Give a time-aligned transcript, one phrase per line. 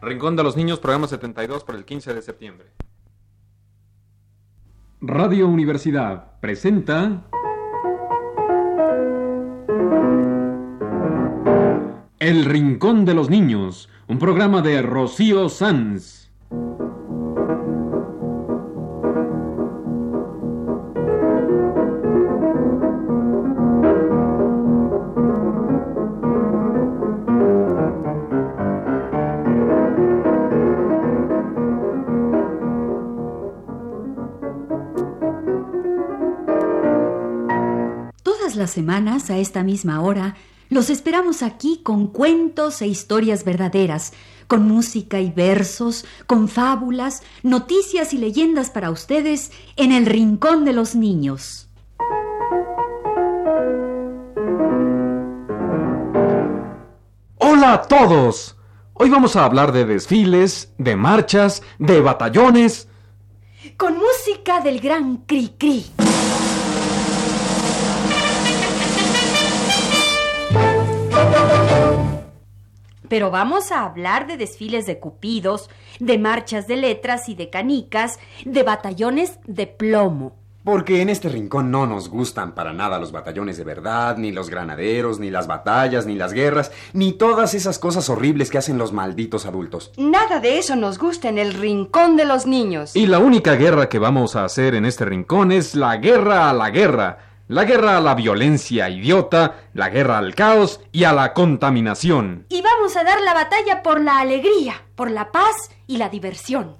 [0.00, 2.68] Rincón de los Niños, programa 72 por el 15 de septiembre.
[5.00, 7.24] Radio Universidad presenta
[12.20, 16.27] El Rincón de los Niños, un programa de Rocío Sanz.
[38.70, 40.36] Semanas, a esta misma hora,
[40.70, 44.12] los esperamos aquí con cuentos e historias verdaderas,
[44.46, 50.72] con música y versos, con fábulas, noticias y leyendas para ustedes en el Rincón de
[50.72, 51.68] los Niños.
[57.36, 58.56] Hola a todos.
[58.94, 62.88] Hoy vamos a hablar de desfiles, de marchas, de batallones.
[63.76, 65.86] Con música del gran Cri Cri.
[73.08, 78.18] Pero vamos a hablar de desfiles de cupidos, de marchas de letras y de canicas,
[78.44, 80.36] de batallones de plomo.
[80.64, 84.50] Porque en este rincón no nos gustan para nada los batallones de verdad, ni los
[84.50, 88.92] granaderos, ni las batallas, ni las guerras, ni todas esas cosas horribles que hacen los
[88.92, 89.92] malditos adultos.
[89.96, 92.94] Nada de eso nos gusta en el rincón de los niños.
[92.94, 96.52] Y la única guerra que vamos a hacer en este rincón es la guerra a
[96.52, 97.18] la guerra.
[97.50, 102.44] La guerra a la violencia idiota, la guerra al caos y a la contaminación.
[102.50, 106.76] Y vamos a dar la batalla por la alegría, por la paz y la diversión.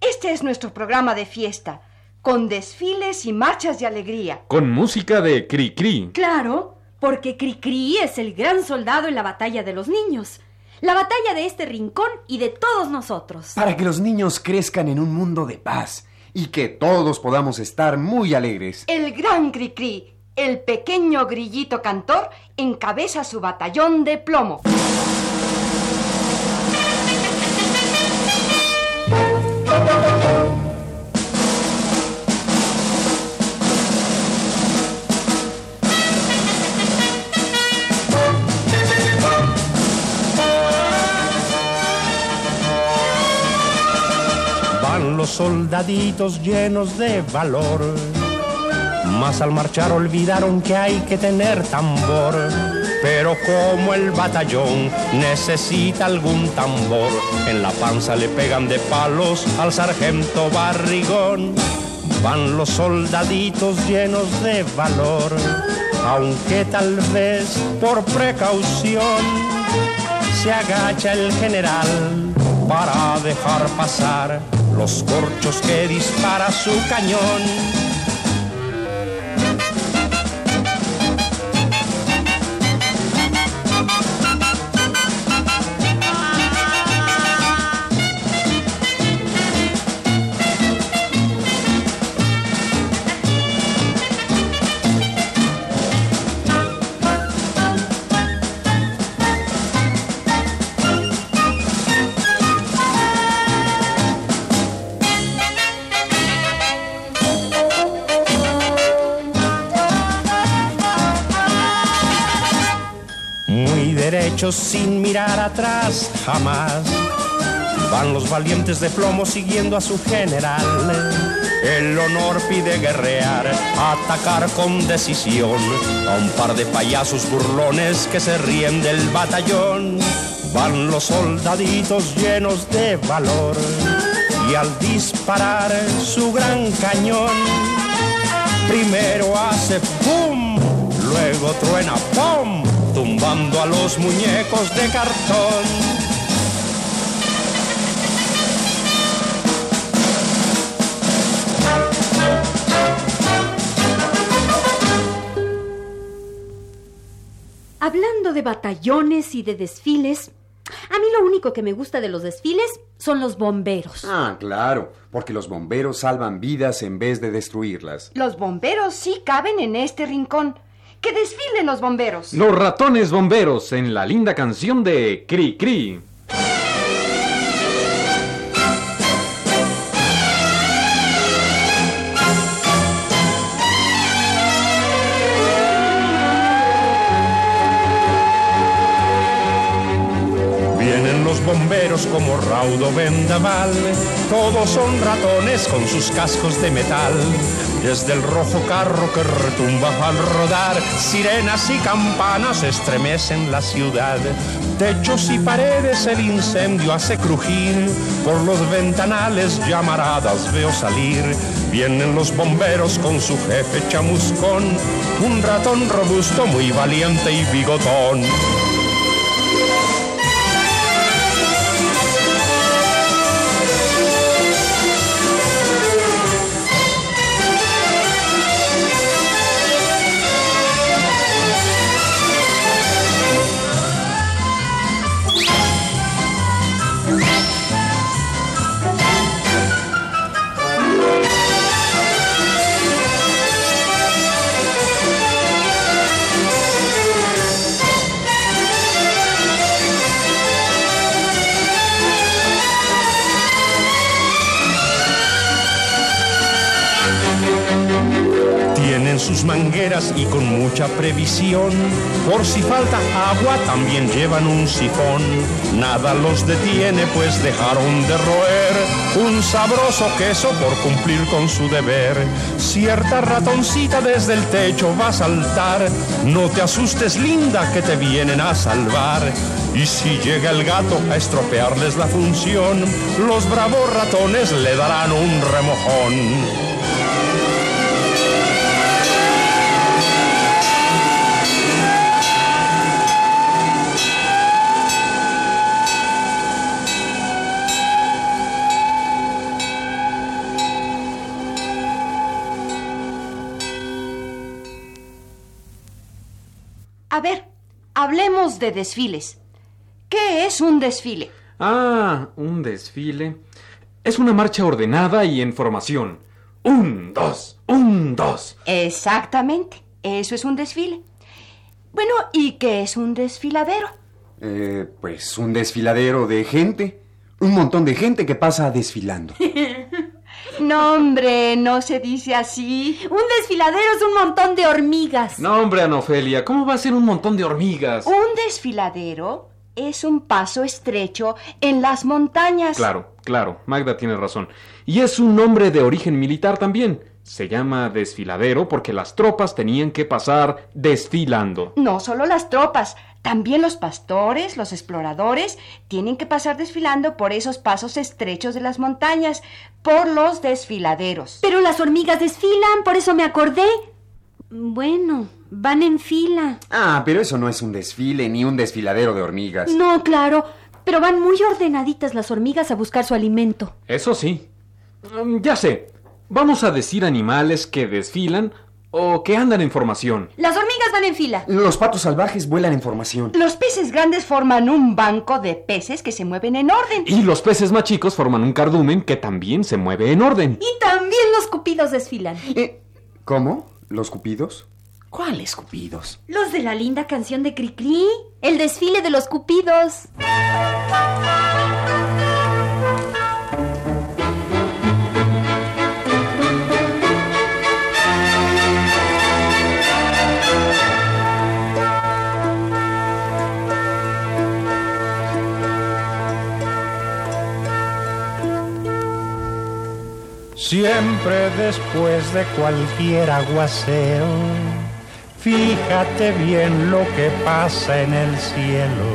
[0.00, 1.80] Este es nuestro programa de fiesta,
[2.22, 4.42] con desfiles y marchas de alegría.
[4.46, 6.10] Con música de Cri Cri.
[6.14, 10.40] Claro, porque Cricri es el gran soldado en la batalla de los niños.
[10.80, 13.52] La batalla de este rincón y de todos nosotros.
[13.54, 17.96] Para que los niños crezcan en un mundo de paz y que todos podamos estar
[17.96, 18.84] muy alegres.
[18.88, 24.60] El gran Cricri, el pequeño grillito cantor, encabeza su batallón de plomo.
[45.24, 47.80] Los soldaditos llenos de valor,
[49.06, 52.34] mas al marchar olvidaron que hay que tener tambor.
[53.00, 57.10] Pero como el batallón necesita algún tambor,
[57.48, 61.54] en la panza le pegan de palos al sargento barrigón.
[62.22, 65.34] Van los soldaditos llenos de valor,
[66.06, 69.22] aunque tal vez por precaución
[70.42, 71.88] se agacha el general
[72.68, 77.93] para dejar pasar los corchos que dispara su cañón.
[115.16, 116.82] Atrás jamás.
[117.90, 120.64] Van los valientes de plomo siguiendo a su general.
[121.62, 123.46] El honor pide guerrear,
[123.78, 125.58] atacar con decisión
[126.08, 129.98] a un par de payasos burlones que se ríen del batallón.
[130.52, 133.56] Van los soldaditos llenos de valor
[134.50, 135.72] y al disparar
[136.02, 137.30] su gran cañón,
[138.68, 140.58] primero hace ¡pum!
[141.08, 142.63] luego truena ¡pum!
[142.94, 145.64] Tumbando a los muñecos de cartón.
[157.80, 160.30] Hablando de batallones y de desfiles,
[160.90, 164.04] a mí lo único que me gusta de los desfiles son los bomberos.
[164.06, 168.10] Ah, claro, porque los bomberos salvan vidas en vez de destruirlas.
[168.14, 170.58] Los bomberos sí caben en este rincón.
[171.04, 172.32] ¡Que desfilen los bomberos!
[172.32, 176.00] Los ratones bomberos en la linda canción de Cri Cri.
[192.06, 193.72] Como raudo vendaval.
[194.30, 197.12] Todos son ratones con sus cascos de metal.
[197.82, 204.18] Desde el rojo carro que retumba al rodar, sirenas y campanas estremecen la ciudad.
[204.78, 207.88] Techos y paredes el incendio hace crujir,
[208.24, 211.24] por los ventanales llamaradas veo salir.
[211.70, 214.64] Vienen los bomberos con su jefe chamuscón,
[215.24, 218.22] un ratón robusto muy valiente y bigotón.
[259.24, 261.70] Sus mangueras y con mucha previsión.
[262.30, 262.98] Por si falta
[263.30, 265.22] agua también llevan un sifón.
[265.78, 272.16] Nada los detiene pues dejaron de roer un sabroso queso por cumplir con su deber.
[272.58, 275.88] Cierta ratoncita desde el techo va a saltar.
[276.26, 279.22] No te asustes linda que te vienen a salvar.
[279.74, 282.84] Y si llega el gato a estropearles la función,
[283.26, 286.73] los bravos ratones le darán un remojón.
[307.14, 307.44] A ver,
[307.94, 309.38] hablemos de desfiles.
[310.08, 311.30] ¿Qué es un desfile?
[311.60, 313.36] Ah, un desfile.
[314.02, 316.18] Es una marcha ordenada y en formación.
[316.64, 318.58] Un, dos, un, dos.
[318.66, 321.02] Exactamente, eso es un desfile.
[321.92, 323.86] Bueno, ¿y qué es un desfiladero?
[324.40, 327.00] Eh, pues un desfiladero de gente.
[327.38, 329.34] Un montón de gente que pasa desfilando.
[330.64, 332.98] No, hombre, no se dice así.
[333.10, 335.38] Un desfiladero es un montón de hormigas.
[335.38, 338.06] No, hombre, Anofelia, ¿cómo va a ser un montón de hormigas?
[338.06, 342.78] Un desfiladero es un paso estrecho en las montañas.
[342.78, 344.48] Claro, claro, Magda tiene razón.
[344.86, 347.02] Y es un nombre de origen militar también.
[347.22, 351.74] Se llama desfiladero porque las tropas tenían que pasar desfilando.
[351.76, 355.56] No solo las tropas, también los pastores, los exploradores,
[355.88, 359.42] tienen que pasar desfilando por esos pasos estrechos de las montañas,
[359.80, 361.38] por los desfiladeros.
[361.40, 363.66] Pero las hormigas desfilan, por eso me acordé.
[364.50, 366.58] Bueno, van en fila.
[366.70, 369.72] Ah, pero eso no es un desfile ni un desfiladero de hormigas.
[369.72, 370.44] No, claro,
[370.84, 373.72] pero van muy ordenaditas las hormigas a buscar su alimento.
[373.88, 374.48] Eso sí.
[375.14, 375.88] Mm, ya sé.
[376.28, 378.52] Vamos a decir animales que desfilan
[378.96, 380.30] o que andan en formación.
[380.36, 381.44] Las hormigas van en fila.
[381.48, 383.32] Los patos salvajes vuelan en formación.
[383.34, 387.02] Los peces grandes forman un banco de peces que se mueven en orden.
[387.06, 390.58] Y los peces más chicos forman un cardumen que también se mueve en orden.
[390.60, 392.36] Y también los cupidos desfilan.
[392.54, 392.82] Eh,
[393.24, 393.66] ¿Cómo?
[393.88, 394.66] ¿Los cupidos?
[395.10, 396.20] ¿Cuáles cupidos?
[396.28, 398.06] Los de la linda canción de Cricri.
[398.42, 400.02] El desfile de los cupidos.
[420.74, 424.26] Siempre después de cualquier aguacero,
[425.38, 429.06] fíjate bien lo que pasa en el cielo.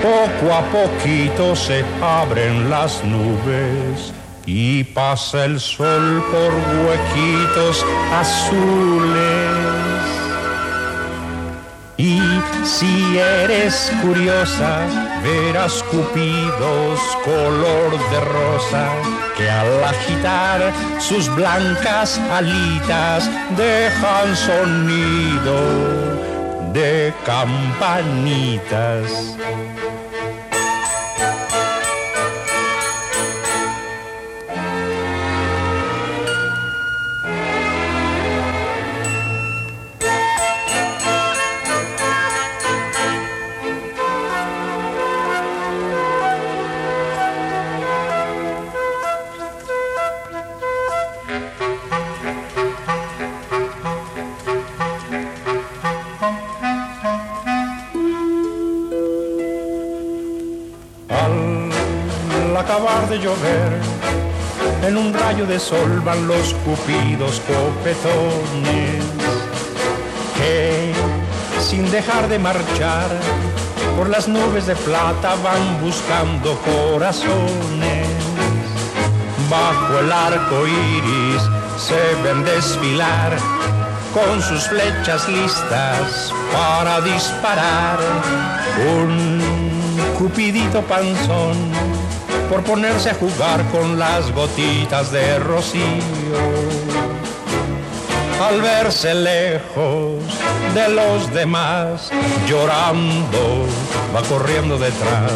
[0.00, 4.14] Poco a poquito se abren las nubes
[4.46, 7.84] y pasa el sol por huequitos
[8.14, 9.65] azules.
[12.64, 14.80] Si eres curiosa,
[15.22, 18.88] verás cupidos color de rosa
[19.36, 25.56] que al agitar sus blancas alitas dejan sonido
[26.72, 29.10] de campanitas.
[62.76, 63.80] Acabar de llover,
[64.86, 69.02] en un rayo de sol van los cupidos copetones
[70.36, 70.92] que
[71.58, 73.08] sin dejar de marchar
[73.96, 78.08] por las nubes de plata van buscando corazones.
[79.48, 81.42] Bajo el arco iris
[81.78, 83.38] se ven desfilar
[84.12, 87.98] con sus flechas listas para disparar.
[88.98, 89.40] Un
[90.18, 92.05] cupidito panzón
[92.48, 95.82] por ponerse a jugar con las gotitas de rocío.
[98.42, 100.22] Al verse lejos
[100.74, 102.10] de los demás,
[102.46, 103.66] llorando,
[104.14, 105.32] va corriendo detrás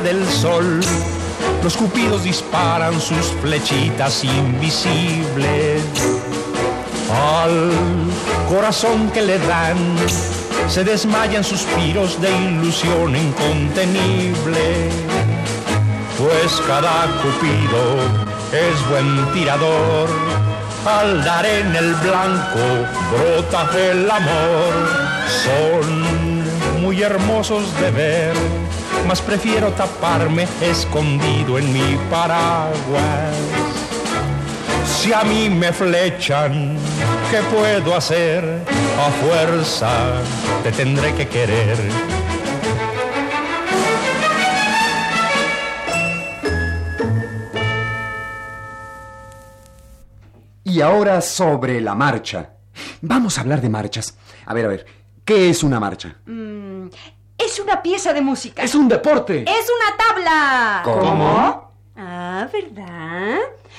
[0.00, 0.80] del sol.
[1.62, 5.82] Los cupidos disparan sus flechitas invisibles
[7.10, 7.72] al
[8.48, 9.76] corazón que le dan.
[10.68, 14.90] Se desmayan suspiros de ilusión incontenible,
[16.18, 17.82] pues cada cupido
[18.52, 20.08] es buen tirador.
[20.84, 22.60] Al dar en el blanco
[23.12, 25.06] brota el amor.
[25.44, 28.34] Son muy hermosos de ver
[29.06, 33.36] mas prefiero taparme escondido en mi paraguas.
[34.84, 36.76] Si a mí me flechan,
[37.30, 38.44] ¿qué puedo hacer?
[38.98, 40.22] A fuerza
[40.62, 41.78] te tendré que querer.
[50.64, 52.50] Y ahora sobre la marcha.
[53.00, 54.18] Vamos a hablar de marchas.
[54.46, 54.86] A ver, a ver,
[55.24, 56.16] ¿qué es una marcha?
[56.26, 56.88] Mm,
[57.56, 58.62] es una pieza de música.
[58.62, 59.42] Es un deporte.
[59.42, 60.82] Es una tabla.
[60.84, 61.72] ¿Cómo?
[61.96, 63.38] Ah, ¿verdad?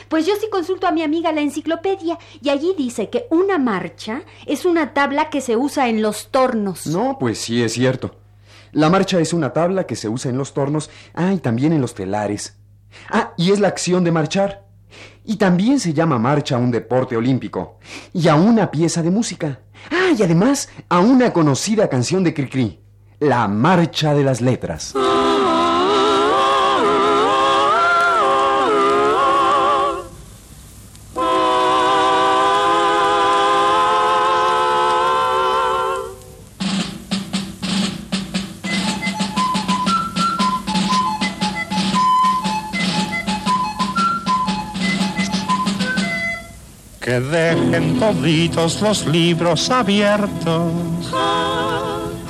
[0.09, 4.23] Pues yo sí consulto a mi amiga la enciclopedia y allí dice que una marcha
[4.47, 6.87] es una tabla que se usa en los tornos.
[6.87, 8.15] No, pues sí es cierto.
[8.71, 11.81] La marcha es una tabla que se usa en los tornos, ah, y también en
[11.81, 12.57] los telares.
[13.11, 14.65] Ah, y es la acción de marchar.
[15.23, 17.77] Y también se llama marcha a un deporte olímpico
[18.11, 19.59] y a una pieza de música.
[19.91, 22.86] Ah, y además a una conocida canción de Cricri,
[23.19, 24.93] la marcha de las letras.
[46.99, 50.73] que dejen toditos los libros abiertos.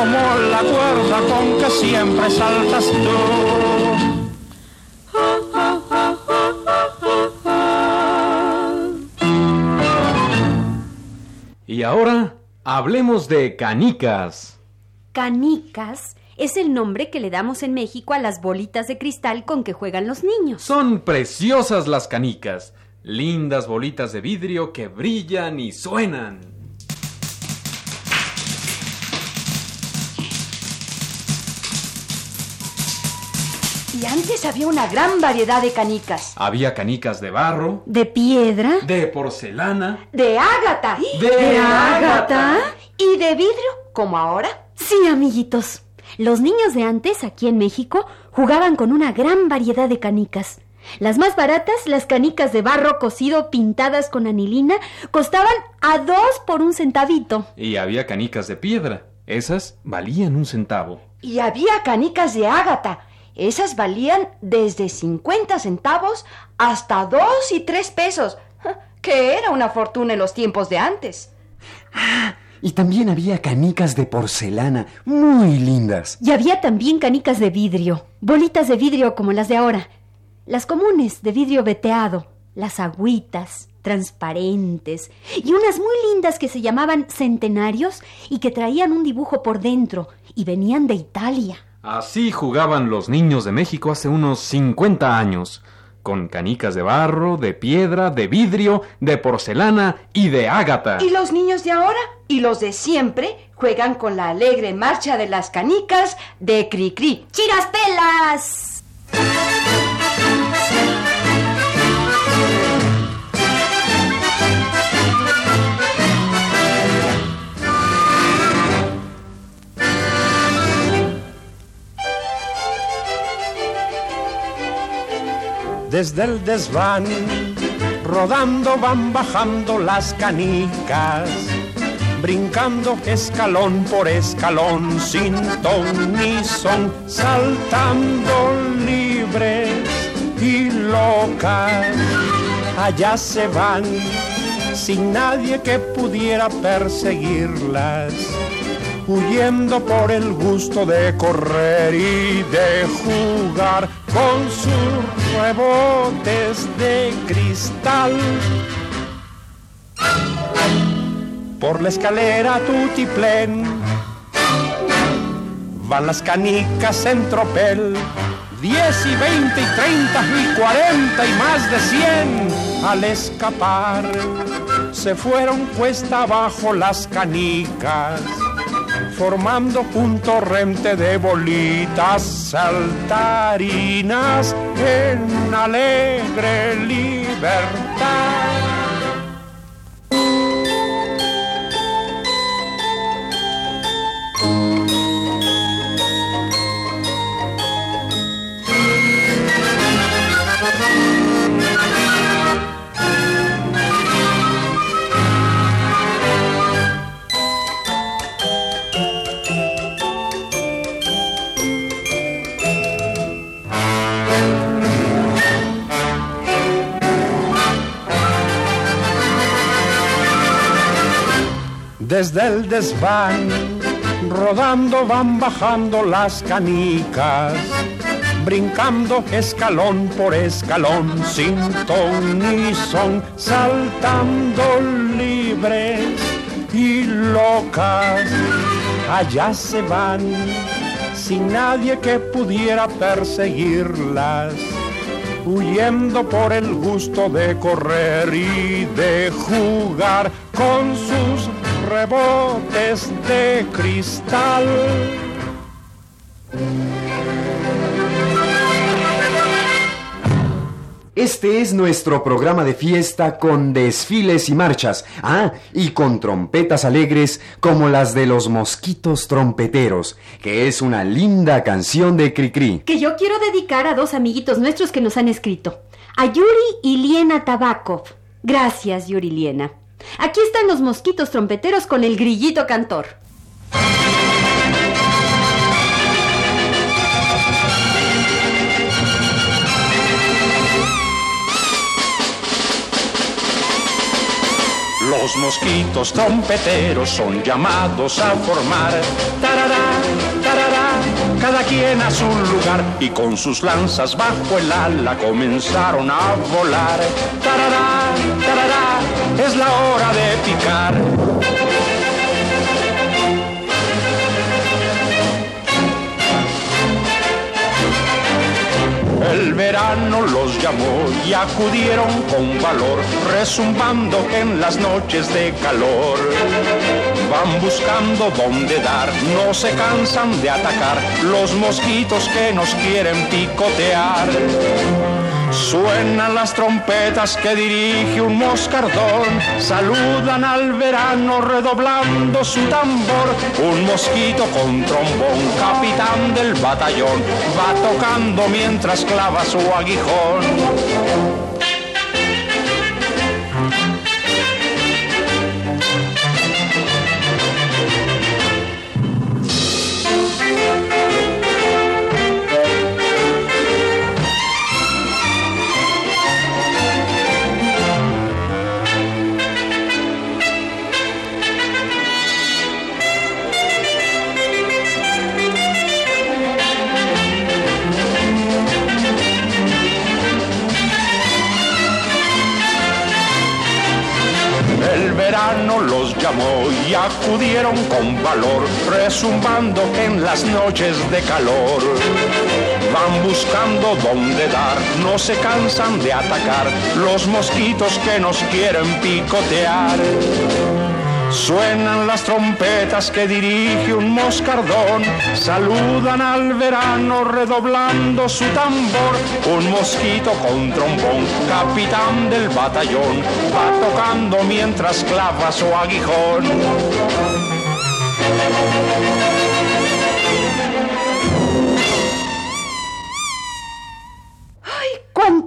[0.00, 3.18] como la cuerda con que siempre saltas tú.
[11.66, 14.58] Y ahora hablemos de canicas.
[15.12, 19.64] Canicas es el nombre que le damos en México a las bolitas de cristal con
[19.64, 20.62] que juegan los niños.
[20.62, 26.59] Son preciosas las canicas, lindas bolitas de vidrio que brillan y suenan.
[33.92, 36.34] Y antes había una gran variedad de canicas.
[36.36, 40.98] Había canicas de barro, De piedra, de porcelana, De ágata.
[41.20, 42.58] de, ágata.
[42.96, 44.48] Y de vidrio, como ahora.
[44.76, 45.82] Sí, amiguitos.
[46.18, 50.60] Los niños de antes, aquí en México, jugaban con una gran variedad de canicas.
[50.98, 54.76] Las más baratas, las canicas de barro cocido pintadas con anilina,
[55.10, 57.46] costaban a dos por un centavito.
[57.56, 59.06] Y había canicas de piedra.
[59.26, 61.00] Esas valían un centavo.
[61.20, 63.06] Y había canicas de ágata.
[63.40, 66.26] Esas valían desde 50 centavos
[66.58, 68.36] hasta 2 y 3 pesos,
[69.00, 71.30] que era una fortuna en los tiempos de antes.
[72.62, 76.18] Y también había canicas de porcelana, muy lindas.
[76.20, 79.88] Y había también canicas de vidrio, bolitas de vidrio como las de ahora.
[80.44, 85.10] Las comunes de vidrio veteado, las agüitas, transparentes,
[85.42, 90.08] y unas muy lindas que se llamaban centenarios y que traían un dibujo por dentro
[90.34, 91.64] y venían de Italia.
[91.82, 95.62] Así jugaban los niños de México hace unos 50 años,
[96.02, 100.98] con canicas de barro, de piedra, de vidrio, de porcelana y de ágata.
[101.00, 105.28] Y los niños de ahora y los de siempre juegan con la alegre marcha de
[105.28, 107.26] las canicas de Cricri.
[107.32, 108.79] ¡Chiraspelas!
[125.90, 127.04] Desde el desván,
[128.04, 131.28] rodando van bajando las canicas,
[132.22, 138.52] brincando escalón por escalón, sin ton ni son, saltando
[138.86, 139.70] libres
[140.40, 141.96] y locas.
[142.78, 143.82] Allá se van,
[144.74, 148.14] sin nadie que pudiera perseguirlas
[149.10, 158.18] huyendo por el gusto de correr y de jugar con sus rebotes de cristal.
[161.60, 163.64] Por la escalera tutiplén
[165.88, 167.96] van las canicas en tropel.
[168.62, 174.04] 10 y 20 y 30 y 40 y más de 100 al escapar.
[174.92, 178.20] Se fueron cuesta abajo las canicas
[179.20, 188.69] formando un torrente de bolitas saltarinas en alegre libertad.
[222.10, 223.48] Desde el desván,
[224.28, 227.54] rodando van bajando las canicas,
[228.44, 234.80] brincando escalón por escalón, sin ton ni son, saltando
[235.16, 236.00] libres
[236.72, 238.28] y locas.
[239.08, 240.20] Allá se van,
[241.14, 244.52] sin nadie que pudiera perseguirlas
[245.46, 251.48] huyendo por el gusto de correr y de jugar con sus
[251.88, 254.66] rebotes de cristal.
[261.20, 265.04] Este es nuestro programa de fiesta con desfiles y marchas.
[265.22, 271.62] Ah, y con trompetas alegres como las de los mosquitos trompeteros, que es una linda
[271.62, 272.80] canción de Cricri.
[272.86, 275.80] Que yo quiero dedicar a dos amiguitos nuestros que nos han escrito.
[276.16, 276.46] A Yuri
[276.82, 278.04] y Liena Tabakov.
[278.42, 279.79] Gracias, Yuri Liena.
[280.18, 283.06] Aquí están los mosquitos trompeteros con el grillito cantor.
[295.10, 298.92] Los mosquitos trompeteros son llamados a formar.
[299.40, 300.00] Tarará,
[300.40, 301.00] tarará,
[301.40, 307.00] cada quien a su lugar y con sus lanzas bajo el ala comenzaron a volar.
[307.42, 308.14] Tarará,
[308.46, 308.89] tarará,
[309.46, 310.94] es la hora de picar.
[319.32, 322.98] El verano los llamó y acudieron con valor,
[323.32, 326.18] resumbando en las noches de calor.
[327.30, 334.28] Van buscando dónde dar, no se cansan de atacar los mosquitos que nos quieren picotear.
[335.52, 339.26] Suenan las trompetas que dirige un moscardón,
[339.58, 343.34] saludan al verano redoblando su tambor.
[343.58, 347.20] Un mosquito con trombón, capitán del batallón,
[347.58, 351.39] va tocando mientras clava su aguijón.
[386.88, 391.82] Y acudieron con valor, resumbando en las noches de calor.
[392.92, 396.66] Van buscando dónde dar, no se cansan de atacar
[396.96, 400.89] los mosquitos que nos quieren picotear.
[401.30, 409.16] Suenan las trompetas que dirige un moscardón, saludan al verano redoblando su tambor.
[409.46, 413.22] Un mosquito con trombón, capitán del batallón,
[413.54, 416.44] va tocando mientras clava su aguijón.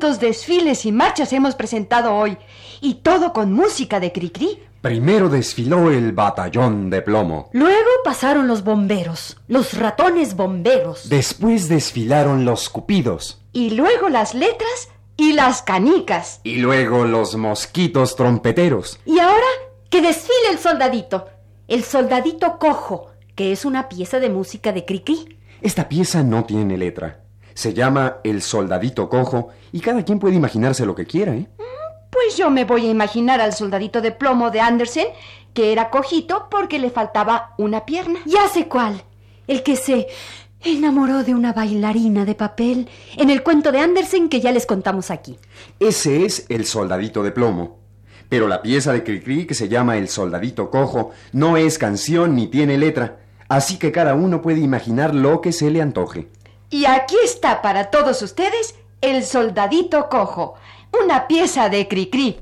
[0.03, 2.37] Cuántos desfiles y marchas hemos presentado hoy!
[2.81, 4.59] Y todo con música de Cricri.
[4.81, 7.49] Primero desfiló el batallón de plomo.
[7.53, 11.07] Luego pasaron los bomberos, los ratones bomberos.
[11.07, 13.39] Después desfilaron los cupidos.
[13.53, 16.41] Y luego las letras y las canicas.
[16.43, 18.99] Y luego los mosquitos trompeteros.
[19.05, 19.47] Y ahora
[19.89, 21.27] que desfile el soldadito.
[21.69, 25.39] El soldadito cojo, que es una pieza de música de Cricri.
[25.61, 27.22] Esta pieza no tiene letra.
[27.53, 31.47] Se llama El soldadito cojo y cada quien puede imaginarse lo que quiera, ¿eh?
[32.11, 35.07] Pues yo me voy a imaginar al soldadito de plomo de Andersen,
[35.53, 38.19] que era cojito porque le faltaba una pierna.
[38.25, 39.03] Ya sé cuál.
[39.47, 40.07] El que se
[40.63, 42.87] enamoró de una bailarina de papel
[43.17, 45.37] en el cuento de Andersen que ya les contamos aquí.
[45.79, 47.79] Ese es el soldadito de plomo.
[48.29, 52.47] Pero la pieza de Cricri que se llama El soldadito cojo no es canción ni
[52.47, 56.29] tiene letra, así que cada uno puede imaginar lo que se le antoje.
[56.73, 60.55] Y aquí está para todos ustedes El soldadito cojo
[61.03, 62.41] una pieza de Cricri.